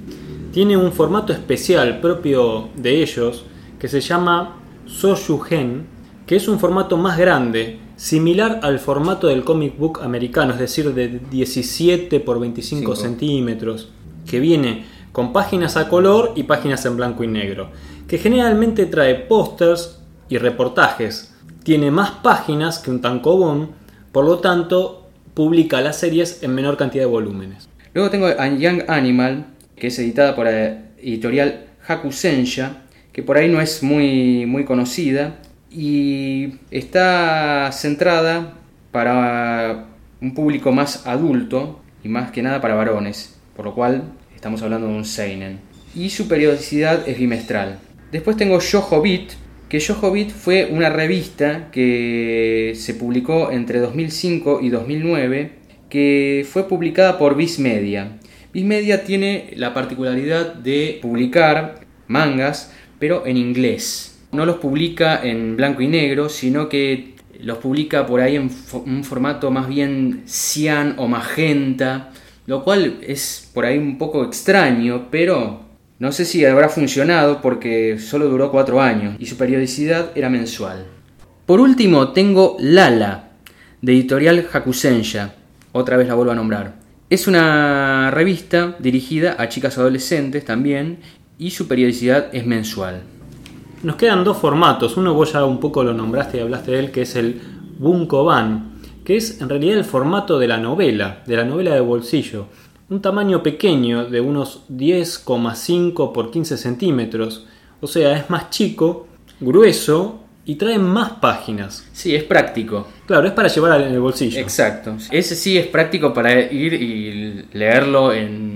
Tiene 0.51 0.77
un 0.77 0.91
formato 0.91 1.33
especial 1.33 1.99
propio 1.99 2.69
de 2.75 3.01
ellos 3.01 3.45
que 3.79 3.87
se 3.87 4.01
llama 4.01 4.57
Sojugen, 4.85 5.85
que 6.25 6.37
es 6.37 6.47
un 6.47 6.59
formato 6.59 6.97
más 6.97 7.17
grande, 7.17 7.77
similar 7.95 8.59
al 8.63 8.79
formato 8.79 9.27
del 9.27 9.43
comic 9.43 9.77
book 9.77 10.01
americano, 10.03 10.53
es 10.53 10.59
decir, 10.59 10.93
de 10.93 11.19
17 11.29 12.19
por 12.19 12.39
25 12.39 12.95
centímetros, 12.95 13.89
que 14.29 14.39
viene 14.39 14.85
con 15.11 15.31
páginas 15.31 15.77
a 15.77 15.87
color 15.87 16.33
y 16.35 16.43
páginas 16.43 16.85
en 16.85 16.97
blanco 16.97 17.23
y 17.23 17.27
negro, 17.27 17.71
que 18.07 18.17
generalmente 18.17 18.85
trae 18.85 19.15
pósters 19.15 19.99
y 20.27 20.37
reportajes. 20.37 21.33
Tiene 21.63 21.89
más 21.89 22.11
páginas 22.11 22.79
que 22.79 22.91
un 22.91 23.01
tankobon, 23.01 23.69
por 24.11 24.25
lo 24.25 24.39
tanto 24.39 25.07
publica 25.33 25.81
las 25.81 25.97
series 25.97 26.43
en 26.43 26.53
menor 26.53 26.77
cantidad 26.77 27.03
de 27.03 27.09
volúmenes. 27.09 27.69
Luego 27.93 28.09
tengo 28.09 28.27
a 28.27 28.47
Young 28.49 28.83
Animal, 28.89 29.45
que 29.75 29.87
es 29.87 29.99
editada 29.99 30.35
por 30.35 30.45
la 30.45 30.91
editorial 30.97 31.67
Hakusensha, 31.87 32.83
que 33.13 33.23
por 33.23 33.37
ahí 33.37 33.49
no 33.49 33.61
es 33.61 33.83
muy, 33.83 34.45
muy 34.45 34.65
conocida 34.65 35.39
y 35.75 36.55
está 36.71 37.71
centrada 37.71 38.53
para 38.91 39.87
un 40.21 40.33
público 40.33 40.71
más 40.71 41.05
adulto 41.05 41.81
y 42.03 42.07
más 42.07 42.31
que 42.31 42.41
nada 42.41 42.61
para 42.61 42.75
varones, 42.75 43.37
por 43.55 43.65
lo 43.65 43.75
cual 43.75 44.03
estamos 44.33 44.61
hablando 44.61 44.87
de 44.87 44.93
un 44.93 45.05
seinen. 45.05 45.59
Y 45.93 46.09
su 46.09 46.27
periodicidad 46.27 47.07
es 47.07 47.17
bimestral. 47.17 47.79
Después 48.11 48.37
tengo 48.37 48.59
Yojo 48.59 49.01
Beat, 49.01 49.31
que 49.67 49.79
Yojo 49.79 50.11
Beat 50.11 50.29
fue 50.29 50.69
una 50.71 50.89
revista 50.89 51.69
que 51.71 52.73
se 52.75 52.93
publicó 52.93 53.51
entre 53.51 53.79
2005 53.79 54.59
y 54.61 54.69
2009, 54.69 55.51
que 55.89 56.45
fue 56.49 56.67
publicada 56.67 57.17
por 57.17 57.35
Viz 57.35 57.59
Media. 57.59 58.17
Viz 58.53 58.63
Media 58.63 59.03
tiene 59.03 59.51
la 59.55 59.73
particularidad 59.73 60.55
de 60.55 60.99
publicar 61.01 61.81
mangas 62.07 62.71
pero 62.99 63.25
en 63.25 63.37
inglés. 63.37 64.14
No 64.31 64.45
los 64.45 64.57
publica 64.57 65.23
en 65.23 65.55
blanco 65.55 65.81
y 65.81 65.87
negro, 65.87 66.29
sino 66.29 66.67
que 66.69 67.15
los 67.41 67.57
publica 67.57 68.05
por 68.05 68.21
ahí 68.21 68.35
en 68.35 68.49
un 68.85 69.03
formato 69.03 69.51
más 69.51 69.67
bien 69.67 70.23
cian 70.25 70.95
o 70.97 71.07
magenta, 71.07 72.11
lo 72.47 72.63
cual 72.63 72.97
es 73.01 73.49
por 73.53 73.65
ahí 73.65 73.77
un 73.77 73.97
poco 73.97 74.23
extraño, 74.23 75.07
pero 75.11 75.61
no 75.99 76.11
sé 76.11 76.25
si 76.25 76.43
habrá 76.45 76.69
funcionado 76.69 77.41
porque 77.41 77.99
solo 77.99 78.27
duró 78.27 78.51
cuatro 78.51 78.81
años 78.81 79.15
y 79.19 79.25
su 79.25 79.37
periodicidad 79.37 80.11
era 80.15 80.29
mensual. 80.29 80.85
Por 81.45 81.59
último 81.59 82.09
tengo 82.09 82.57
Lala, 82.59 83.29
de 83.81 83.93
editorial 83.93 84.47
Hakusensha, 84.51 85.35
otra 85.71 85.97
vez 85.97 86.07
la 86.07 86.15
vuelvo 86.15 86.31
a 86.31 86.35
nombrar. 86.35 86.75
Es 87.09 87.27
una 87.27 88.09
revista 88.11 88.75
dirigida 88.79 89.35
a 89.37 89.47
chicas 89.47 89.77
adolescentes 89.77 90.43
también 90.43 90.97
y 91.37 91.51
su 91.51 91.67
periodicidad 91.67 92.33
es 92.33 92.45
mensual. 92.45 93.03
Nos 93.85 93.97
quedan 93.97 94.23
dos 94.23 94.37
formatos, 94.37 94.97
uno 94.97 95.13
vos 95.13 95.33
ya 95.33 95.45
un 95.45 95.59
poco 95.59 95.83
lo 95.83 95.93
nombraste 95.93 96.37
y 96.37 96.39
hablaste 96.39 96.71
de 96.71 96.79
él, 96.79 96.91
que 96.91 97.03
es 97.03 97.15
el 97.15 97.39
Bunkoban, 97.77 98.79
que 99.03 99.15
es 99.15 99.39
en 99.41 99.47
realidad 99.47 99.77
el 99.77 99.83
formato 99.83 100.39
de 100.39 100.47
la 100.47 100.57
novela, 100.57 101.21
de 101.27 101.37
la 101.37 101.45
novela 101.45 101.75
de 101.75 101.81
bolsillo. 101.81 102.47
Un 102.89 102.99
tamaño 102.99 103.43
pequeño 103.43 104.05
de 104.05 104.21
unos 104.21 104.61
10,5 104.71 106.13
por 106.13 106.31
15 106.31 106.57
centímetros, 106.57 107.45
o 107.79 107.85
sea, 107.85 108.17
es 108.17 108.27
más 108.27 108.49
chico, 108.49 109.05
grueso 109.39 110.21
y 110.45 110.55
trae 110.55 110.79
más 110.79 111.11
páginas. 111.19 111.87
Sí, 111.93 112.15
es 112.15 112.23
práctico. 112.23 112.87
Claro, 113.05 113.27
es 113.27 113.33
para 113.33 113.49
llevar 113.49 113.81
en 113.81 113.93
el 113.93 113.99
bolsillo. 113.99 114.39
Exacto. 114.39 114.97
Ese 115.11 115.35
sí 115.35 115.59
es 115.59 115.67
práctico 115.67 116.11
para 116.11 116.41
ir 116.51 116.73
y 116.73 117.45
leerlo 117.53 118.11
en, 118.11 118.54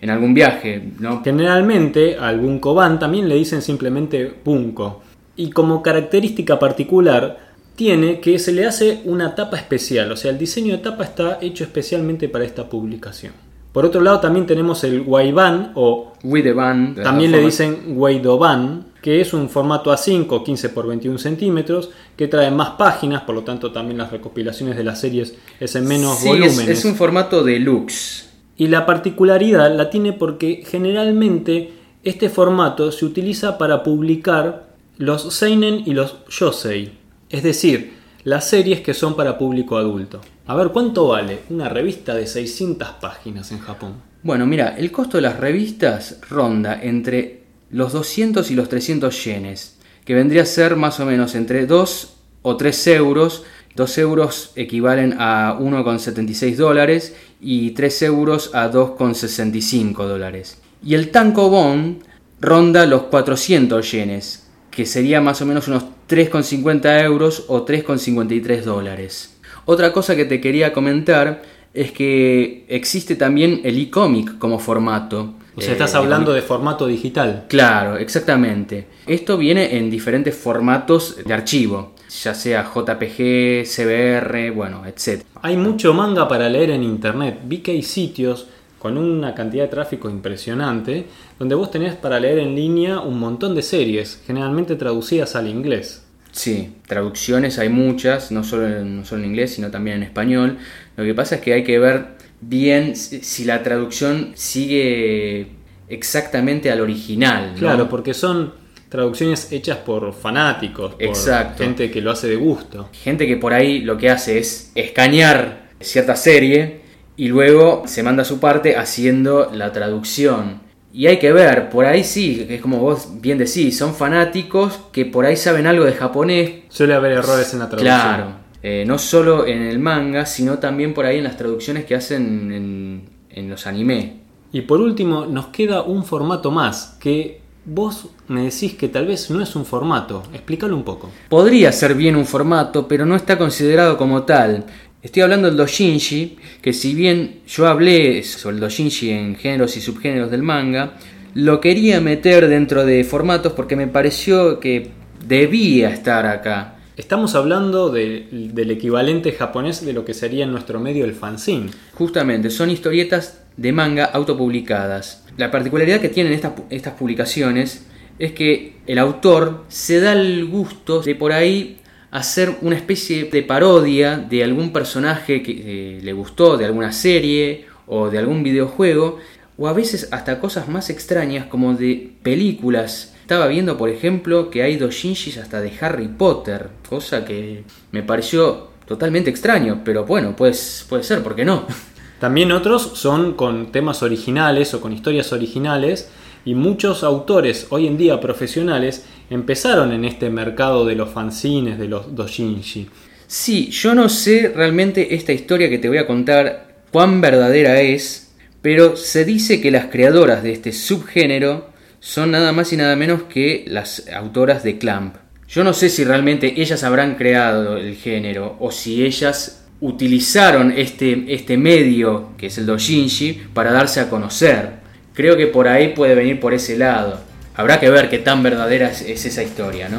en 0.00 0.10
algún 0.10 0.34
viaje, 0.34 0.82
¿no? 0.98 1.22
Generalmente 1.22 2.16
al 2.16 2.40
Bunko 2.40 2.74
Van 2.74 2.98
también 2.98 3.28
le 3.28 3.34
dicen 3.34 3.62
simplemente 3.62 4.32
Bunko. 4.44 5.02
Y 5.36 5.50
como 5.50 5.82
característica 5.82 6.58
particular 6.58 7.50
tiene 7.76 8.20
que 8.20 8.38
se 8.38 8.52
le 8.52 8.66
hace 8.66 9.02
una 9.04 9.34
tapa 9.34 9.56
especial, 9.56 10.10
o 10.12 10.16
sea, 10.16 10.30
el 10.30 10.38
diseño 10.38 10.76
de 10.76 10.82
tapa 10.82 11.04
está 11.04 11.38
hecho 11.40 11.64
especialmente 11.64 12.28
para 12.28 12.44
esta 12.44 12.68
publicación. 12.68 13.32
Por 13.72 13.84
otro 13.84 14.00
lado 14.00 14.18
también 14.20 14.46
tenemos 14.46 14.82
el 14.84 15.02
Waiban 15.02 15.72
o 15.76 16.12
Wideban, 16.24 16.96
también 16.96 17.30
le 17.30 17.38
dicen 17.38 17.94
Weidoban, 17.96 18.86
que 19.00 19.20
es 19.20 19.32
un 19.32 19.48
formato 19.48 19.92
A5 19.92 20.42
15 20.42 20.68
por 20.70 20.88
21 20.88 21.18
centímetros 21.18 21.90
que 22.16 22.26
trae 22.26 22.50
más 22.50 22.70
páginas, 22.70 23.22
por 23.22 23.34
lo 23.34 23.44
tanto 23.44 23.70
también 23.70 23.98
las 23.98 24.10
recopilaciones 24.10 24.76
de 24.76 24.84
las 24.84 25.00
series 25.00 25.36
es 25.60 25.76
en 25.76 25.86
menos 25.86 26.18
sí, 26.18 26.28
volúmenes. 26.28 26.58
Es, 26.58 26.80
es 26.80 26.84
un 26.84 26.96
formato 26.96 27.44
deluxe. 27.44 28.29
Y 28.60 28.66
la 28.66 28.84
particularidad 28.84 29.74
la 29.74 29.88
tiene 29.88 30.12
porque 30.12 30.62
generalmente 30.66 31.72
este 32.04 32.28
formato 32.28 32.92
se 32.92 33.06
utiliza 33.06 33.56
para 33.56 33.82
publicar 33.82 34.74
los 34.98 35.32
seinen 35.32 35.82
y 35.86 35.94
los 35.94 36.16
yosei, 36.28 36.92
es 37.30 37.42
decir, 37.42 37.94
las 38.22 38.50
series 38.50 38.82
que 38.82 38.92
son 38.92 39.16
para 39.16 39.38
público 39.38 39.78
adulto. 39.78 40.20
A 40.46 40.54
ver, 40.56 40.68
¿cuánto 40.68 41.08
vale 41.08 41.38
una 41.48 41.70
revista 41.70 42.14
de 42.14 42.26
600 42.26 42.86
páginas 43.00 43.50
en 43.50 43.60
Japón? 43.60 43.94
Bueno, 44.22 44.44
mira, 44.44 44.76
el 44.76 44.92
costo 44.92 45.16
de 45.16 45.22
las 45.22 45.40
revistas 45.40 46.18
ronda 46.28 46.78
entre 46.82 47.44
los 47.70 47.94
200 47.94 48.50
y 48.50 48.54
los 48.56 48.68
300 48.68 49.24
yenes, 49.24 49.78
que 50.04 50.12
vendría 50.12 50.42
a 50.42 50.44
ser 50.44 50.76
más 50.76 51.00
o 51.00 51.06
menos 51.06 51.34
entre 51.34 51.64
2 51.64 52.12
o 52.42 52.56
3 52.58 52.86
euros. 52.88 53.42
2 53.76 53.98
euros 53.98 54.50
equivalen 54.56 55.14
a 55.18 55.56
1,76 55.58 56.56
dólares 56.56 57.14
y 57.40 57.70
3 57.70 58.02
euros 58.02 58.50
a 58.54 58.70
2,65 58.70 60.06
dólares. 60.06 60.60
Y 60.84 60.94
el 60.94 61.10
tankobon 61.10 62.00
ronda 62.40 62.86
los 62.86 63.02
400 63.04 63.90
yenes, 63.90 64.46
que 64.70 64.86
sería 64.86 65.20
más 65.20 65.40
o 65.42 65.46
menos 65.46 65.68
unos 65.68 65.84
3,50 66.08 67.04
euros 67.04 67.44
o 67.48 67.64
3,53 67.64 68.62
dólares. 68.62 69.36
Otra 69.64 69.92
cosa 69.92 70.16
que 70.16 70.24
te 70.24 70.40
quería 70.40 70.72
comentar 70.72 71.42
es 71.72 71.92
que 71.92 72.64
existe 72.68 73.14
también 73.14 73.60
el 73.64 73.78
e-comic 73.78 74.38
como 74.38 74.58
formato. 74.58 75.34
O 75.54 75.60
sea, 75.60 75.72
estás 75.72 75.94
hablando 75.94 76.32
de 76.32 76.42
formato 76.42 76.86
digital. 76.86 77.44
Claro, 77.48 77.96
exactamente. 77.96 78.86
Esto 79.06 79.36
viene 79.36 79.76
en 79.76 79.90
diferentes 79.90 80.34
formatos 80.34 81.18
de 81.24 81.34
archivo, 81.34 81.94
ya 82.10 82.34
sea 82.34 82.64
JPG, 82.64 83.64
CBR, 83.64 84.50
bueno, 84.50 84.82
etc. 84.84 85.22
Hay 85.42 85.56
mucho 85.56 85.94
manga 85.94 86.26
para 86.26 86.48
leer 86.48 86.70
en 86.70 86.82
internet. 86.82 87.40
Vi 87.44 87.58
que 87.58 87.70
hay 87.72 87.82
sitios 87.82 88.48
con 88.78 88.96
una 88.96 89.34
cantidad 89.34 89.64
de 89.64 89.68
tráfico 89.68 90.08
impresionante, 90.08 91.06
donde 91.38 91.54
vos 91.54 91.70
tenés 91.70 91.94
para 91.94 92.18
leer 92.18 92.38
en 92.38 92.54
línea 92.54 93.00
un 93.00 93.18
montón 93.18 93.54
de 93.54 93.62
series, 93.62 94.22
generalmente 94.26 94.74
traducidas 94.74 95.36
al 95.36 95.48
inglés. 95.48 96.02
Sí, 96.32 96.76
traducciones 96.86 97.58
hay 97.58 97.68
muchas, 97.68 98.32
no 98.32 98.42
solo, 98.42 98.66
en, 98.66 98.98
no 98.98 99.04
solo 99.04 99.22
en 99.22 99.30
inglés, 99.30 99.54
sino 99.54 99.70
también 99.70 99.98
en 99.98 100.02
español. 100.04 100.58
Lo 100.96 101.04
que 101.04 101.14
pasa 101.14 101.36
es 101.36 101.40
que 101.42 101.52
hay 101.52 101.64
que 101.64 101.78
ver 101.78 102.06
bien 102.40 102.96
si 102.96 103.44
la 103.44 103.62
traducción 103.62 104.32
sigue 104.34 105.48
exactamente 105.88 106.70
al 106.70 106.80
original. 106.80 107.52
¿no? 107.52 107.58
Claro, 107.58 107.88
porque 107.88 108.14
son 108.14 108.54
traducciones 108.90 109.52
hechas 109.52 109.78
por 109.78 110.12
fanáticos, 110.12 110.94
por 110.94 111.02
Exacto. 111.02 111.62
gente 111.62 111.90
que 111.90 112.02
lo 112.02 112.10
hace 112.10 112.28
de 112.28 112.36
gusto. 112.36 112.90
Gente 112.92 113.26
que 113.26 113.36
por 113.36 113.54
ahí 113.54 113.80
lo 113.80 113.96
que 113.96 114.10
hace 114.10 114.38
es 114.38 114.72
escanear 114.74 115.70
cierta 115.80 116.16
serie 116.16 116.80
y 117.16 117.28
luego 117.28 117.84
se 117.86 118.02
manda 118.02 118.24
su 118.24 118.40
parte 118.40 118.76
haciendo 118.76 119.50
la 119.54 119.72
traducción. 119.72 120.60
Y 120.92 121.06
hay 121.06 121.20
que 121.20 121.32
ver, 121.32 121.70
por 121.70 121.86
ahí 121.86 122.02
sí, 122.02 122.46
es 122.50 122.60
como 122.60 122.78
vos 122.78 123.20
bien 123.20 123.38
decís, 123.38 123.78
son 123.78 123.94
fanáticos 123.94 124.80
que 124.90 125.06
por 125.06 125.24
ahí 125.24 125.36
saben 125.36 125.68
algo 125.68 125.84
de 125.84 125.92
japonés. 125.92 126.50
Suele 126.68 126.94
haber 126.94 127.12
errores 127.12 127.52
en 127.52 127.60
la 127.60 127.68
traducción. 127.68 127.96
Claro, 127.96 128.32
eh, 128.60 128.84
no 128.88 128.98
solo 128.98 129.46
en 129.46 129.62
el 129.62 129.78
manga, 129.78 130.26
sino 130.26 130.58
también 130.58 130.92
por 130.92 131.06
ahí 131.06 131.18
en 131.18 131.24
las 131.24 131.36
traducciones 131.36 131.84
que 131.84 131.94
hacen 131.94 132.50
en, 132.52 133.08
en 133.30 133.48
los 133.48 133.68
anime. 133.68 134.16
Y 134.52 134.62
por 134.62 134.80
último, 134.80 135.26
nos 135.26 135.46
queda 135.48 135.82
un 135.82 136.04
formato 136.04 136.50
más 136.50 136.96
que 136.98 137.39
vos 137.64 138.08
me 138.28 138.44
decís 138.44 138.74
que 138.74 138.88
tal 138.88 139.06
vez 139.06 139.30
no 139.30 139.42
es 139.42 139.54
un 139.56 139.64
formato. 139.64 140.22
Explícalo 140.32 140.76
un 140.76 140.82
poco. 140.84 141.10
Podría 141.28 141.72
ser 141.72 141.94
bien 141.94 142.16
un 142.16 142.26
formato, 142.26 142.88
pero 142.88 143.06
no 143.06 143.16
está 143.16 143.36
considerado 143.38 143.96
como 143.96 144.22
tal. 144.24 144.64
Estoy 145.02 145.22
hablando 145.22 145.48
del 145.48 145.56
doshinshi, 145.56 146.36
que 146.60 146.72
si 146.72 146.94
bien 146.94 147.40
yo 147.46 147.66
hablé 147.66 148.22
sobre 148.22 148.56
el 148.56 148.60
doshinshi 148.60 149.10
en 149.10 149.36
géneros 149.36 149.76
y 149.76 149.80
subgéneros 149.80 150.30
del 150.30 150.42
manga, 150.42 150.94
lo 151.34 151.60
quería 151.60 152.00
meter 152.00 152.48
dentro 152.48 152.84
de 152.84 153.04
formatos 153.04 153.52
porque 153.52 153.76
me 153.76 153.86
pareció 153.86 154.60
que 154.60 154.90
debía 155.26 155.90
estar 155.90 156.26
acá. 156.26 156.76
Estamos 156.96 157.34
hablando 157.34 157.88
de- 157.90 158.26
del 158.52 158.70
equivalente 158.72 159.32
japonés 159.32 159.84
de 159.86 159.94
lo 159.94 160.04
que 160.04 160.12
sería 160.12 160.44
en 160.44 160.50
nuestro 160.52 160.80
medio 160.80 161.06
el 161.06 161.14
fanzine. 161.14 161.70
Justamente, 161.94 162.50
son 162.50 162.68
historietas 162.68 163.40
de 163.60 163.72
manga 163.72 164.06
autopublicadas. 164.06 165.22
La 165.36 165.50
particularidad 165.50 166.00
que 166.00 166.08
tienen 166.08 166.32
estas, 166.32 166.52
estas 166.70 166.94
publicaciones 166.94 167.84
es 168.18 168.32
que 168.32 168.76
el 168.86 168.98
autor 168.98 169.66
se 169.68 170.00
da 170.00 170.12
el 170.12 170.46
gusto 170.46 171.02
de 171.02 171.14
por 171.14 171.32
ahí 171.32 171.76
hacer 172.10 172.56
una 172.62 172.76
especie 172.76 173.24
de 173.24 173.42
parodia 173.42 174.16
de 174.16 174.42
algún 174.42 174.72
personaje 174.72 175.42
que 175.42 175.52
eh, 175.52 176.00
le 176.02 176.12
gustó, 176.14 176.56
de 176.56 176.64
alguna 176.64 176.90
serie 176.90 177.66
o 177.86 178.08
de 178.08 178.16
algún 178.16 178.42
videojuego, 178.42 179.18
o 179.58 179.68
a 179.68 179.74
veces 179.74 180.08
hasta 180.10 180.40
cosas 180.40 180.68
más 180.68 180.88
extrañas 180.88 181.44
como 181.44 181.74
de 181.74 182.12
películas. 182.22 183.14
Estaba 183.20 183.46
viendo, 183.46 183.76
por 183.76 183.90
ejemplo, 183.90 184.48
que 184.48 184.62
hay 184.62 184.76
doshinshis 184.76 185.36
hasta 185.36 185.60
de 185.60 185.72
Harry 185.82 186.08
Potter, 186.08 186.68
cosa 186.88 187.26
que 187.26 187.64
me 187.92 188.02
pareció 188.02 188.70
totalmente 188.86 189.28
extraño, 189.28 189.82
pero 189.84 190.06
bueno, 190.06 190.34
pues 190.34 190.86
puede 190.88 191.04
ser, 191.04 191.22
¿por 191.22 191.36
qué 191.36 191.44
no? 191.44 191.66
También 192.20 192.52
otros 192.52 192.82
son 192.94 193.32
con 193.32 193.72
temas 193.72 194.02
originales 194.02 194.74
o 194.74 194.80
con 194.82 194.92
historias 194.92 195.32
originales 195.32 196.10
y 196.44 196.54
muchos 196.54 197.02
autores 197.02 197.66
hoy 197.70 197.86
en 197.86 197.96
día 197.96 198.20
profesionales 198.20 199.06
empezaron 199.30 199.92
en 199.92 200.04
este 200.04 200.28
mercado 200.28 200.84
de 200.84 200.96
los 200.96 201.08
fanzines, 201.08 201.78
de 201.78 201.88
los 201.88 202.14
doshinshi. 202.14 202.88
Sí, 203.26 203.70
yo 203.70 203.94
no 203.94 204.10
sé 204.10 204.52
realmente 204.54 205.14
esta 205.14 205.32
historia 205.32 205.70
que 205.70 205.78
te 205.78 205.88
voy 205.88 205.96
a 205.96 206.06
contar 206.06 206.82
cuán 206.92 207.22
verdadera 207.22 207.80
es, 207.80 208.34
pero 208.60 208.96
se 208.96 209.24
dice 209.24 209.62
que 209.62 209.70
las 209.70 209.86
creadoras 209.86 210.42
de 210.42 210.52
este 210.52 210.72
subgénero 210.72 211.70
son 212.00 212.32
nada 212.32 212.52
más 212.52 212.70
y 212.74 212.76
nada 212.76 212.96
menos 212.96 213.22
que 213.24 213.64
las 213.66 214.08
autoras 214.08 214.62
de 214.62 214.76
Clamp. 214.76 215.16
Yo 215.48 215.64
no 215.64 215.72
sé 215.72 215.88
si 215.88 216.04
realmente 216.04 216.60
ellas 216.60 216.84
habrán 216.84 217.14
creado 217.14 217.78
el 217.78 217.96
género 217.96 218.56
o 218.60 218.70
si 218.70 219.06
ellas 219.06 219.59
utilizaron 219.80 220.72
este, 220.76 221.32
este 221.32 221.56
medio, 221.56 222.30
que 222.36 222.46
es 222.46 222.58
el 222.58 222.66
doshinshi, 222.66 223.40
para 223.54 223.72
darse 223.72 224.00
a 224.00 224.10
conocer. 224.10 224.80
Creo 225.14 225.36
que 225.36 225.46
por 225.46 225.68
ahí 225.68 225.94
puede 225.94 226.14
venir 226.14 226.40
por 226.40 226.54
ese 226.54 226.76
lado. 226.76 227.20
Habrá 227.54 227.80
que 227.80 227.90
ver 227.90 228.08
qué 228.08 228.18
tan 228.18 228.42
verdadera 228.42 228.90
es, 228.90 229.02
esa 229.02 229.42
historia, 229.42 229.88
¿no? 229.88 229.98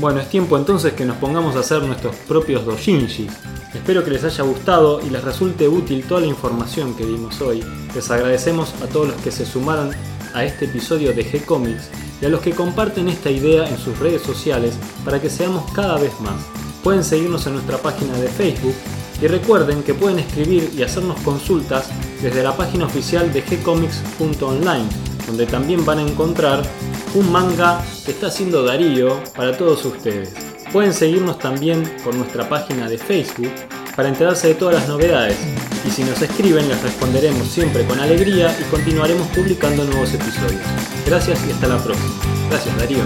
Bueno, 0.00 0.20
es 0.20 0.28
tiempo 0.28 0.56
entonces 0.56 0.94
que 0.94 1.04
nos 1.04 1.16
pongamos 1.16 1.54
a 1.54 1.60
hacer 1.60 1.82
nuestros 1.82 2.16
propios 2.16 2.64
doshinshi. 2.64 3.26
Espero 3.74 4.04
que 4.04 4.10
les 4.10 4.24
haya 4.24 4.42
gustado 4.44 5.00
y 5.04 5.10
les 5.10 5.22
resulte 5.22 5.68
útil 5.68 6.04
toda 6.04 6.22
la 6.22 6.26
información 6.26 6.96
que 6.96 7.04
dimos 7.04 7.40
hoy. 7.40 7.62
Les 7.94 8.10
agradecemos 8.10 8.74
a 8.82 8.86
todos 8.86 9.08
los 9.08 9.16
que 9.20 9.30
se 9.30 9.44
sumaron 9.44 9.90
a 10.34 10.44
este 10.44 10.64
episodio 10.64 11.12
de 11.12 11.24
G-Comics 11.24 11.90
y 12.20 12.24
a 12.24 12.28
los 12.28 12.40
que 12.40 12.52
comparten 12.52 13.08
esta 13.08 13.30
idea 13.30 13.68
en 13.68 13.78
sus 13.78 13.98
redes 13.98 14.22
sociales 14.22 14.74
para 15.04 15.20
que 15.20 15.28
seamos 15.28 15.70
cada 15.72 15.98
vez 15.98 16.12
más. 16.20 16.61
Pueden 16.82 17.04
seguirnos 17.04 17.46
en 17.46 17.54
nuestra 17.54 17.78
página 17.78 18.16
de 18.18 18.28
Facebook 18.28 18.74
y 19.20 19.26
recuerden 19.28 19.82
que 19.82 19.94
pueden 19.94 20.18
escribir 20.18 20.70
y 20.76 20.82
hacernos 20.82 21.20
consultas 21.20 21.88
desde 22.20 22.42
la 22.42 22.56
página 22.56 22.86
oficial 22.86 23.32
de 23.32 23.42
gcomics.online, 23.42 24.88
donde 25.26 25.46
también 25.46 25.84
van 25.84 25.98
a 25.98 26.02
encontrar 26.02 26.62
un 27.14 27.30
manga 27.30 27.84
que 28.04 28.10
está 28.10 28.28
haciendo 28.28 28.64
Darío 28.64 29.22
para 29.36 29.56
todos 29.56 29.84
ustedes. 29.84 30.32
Pueden 30.72 30.92
seguirnos 30.92 31.38
también 31.38 31.84
por 32.02 32.14
nuestra 32.14 32.48
página 32.48 32.88
de 32.88 32.98
Facebook 32.98 33.52
para 33.94 34.08
enterarse 34.08 34.48
de 34.48 34.54
todas 34.54 34.74
las 34.74 34.88
novedades. 34.88 35.36
Y 35.86 35.90
si 35.90 36.02
nos 36.02 36.20
escriben 36.22 36.68
les 36.68 36.82
responderemos 36.82 37.46
siempre 37.48 37.84
con 37.84 38.00
alegría 38.00 38.56
y 38.58 38.64
continuaremos 38.70 39.26
publicando 39.28 39.84
nuevos 39.84 40.12
episodios. 40.14 40.62
Gracias 41.06 41.40
y 41.46 41.52
hasta 41.52 41.68
la 41.68 41.78
próxima. 41.78 42.14
Gracias 42.48 42.76
Darío. 42.78 43.02